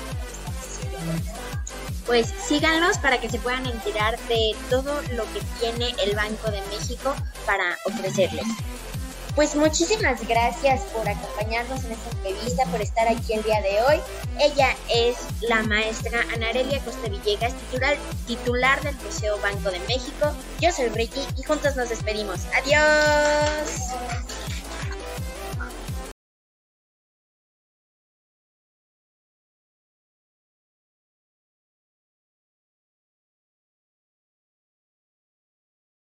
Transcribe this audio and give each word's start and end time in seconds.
pues 2.06 2.32
síganlos 2.44 2.98
para 2.98 3.20
que 3.20 3.30
se 3.30 3.38
puedan 3.38 3.66
enterar 3.66 4.18
de 4.26 4.54
todo 4.68 5.00
lo 5.12 5.24
que 5.32 5.40
tiene 5.60 5.94
el 6.04 6.16
Banco 6.16 6.50
de 6.50 6.60
México 6.62 7.14
para 7.46 7.76
ofrecerles. 7.84 8.46
Pues 9.40 9.56
muchísimas 9.56 10.20
gracias 10.28 10.82
por 10.92 11.08
acompañarnos 11.08 11.82
en 11.84 11.92
esta 11.92 12.10
entrevista, 12.10 12.62
por 12.66 12.82
estar 12.82 13.08
aquí 13.08 13.32
el 13.32 13.42
día 13.42 13.62
de 13.62 13.80
hoy. 13.84 13.96
Ella 14.38 14.76
es 14.94 15.16
la 15.40 15.62
maestra 15.62 16.20
Anarelia 16.34 16.78
Costa 16.80 17.08
Villegas, 17.08 17.54
titular, 17.54 17.96
titular 18.26 18.82
del 18.82 18.94
Museo 18.96 19.38
Banco 19.38 19.70
de 19.70 19.80
México. 19.88 20.34
Yo 20.60 20.70
soy 20.70 20.90
Ricky 20.90 21.20
y 21.38 21.42
juntos 21.42 21.74
nos 21.74 21.88
despedimos. 21.88 22.40
Adiós. 22.54 24.49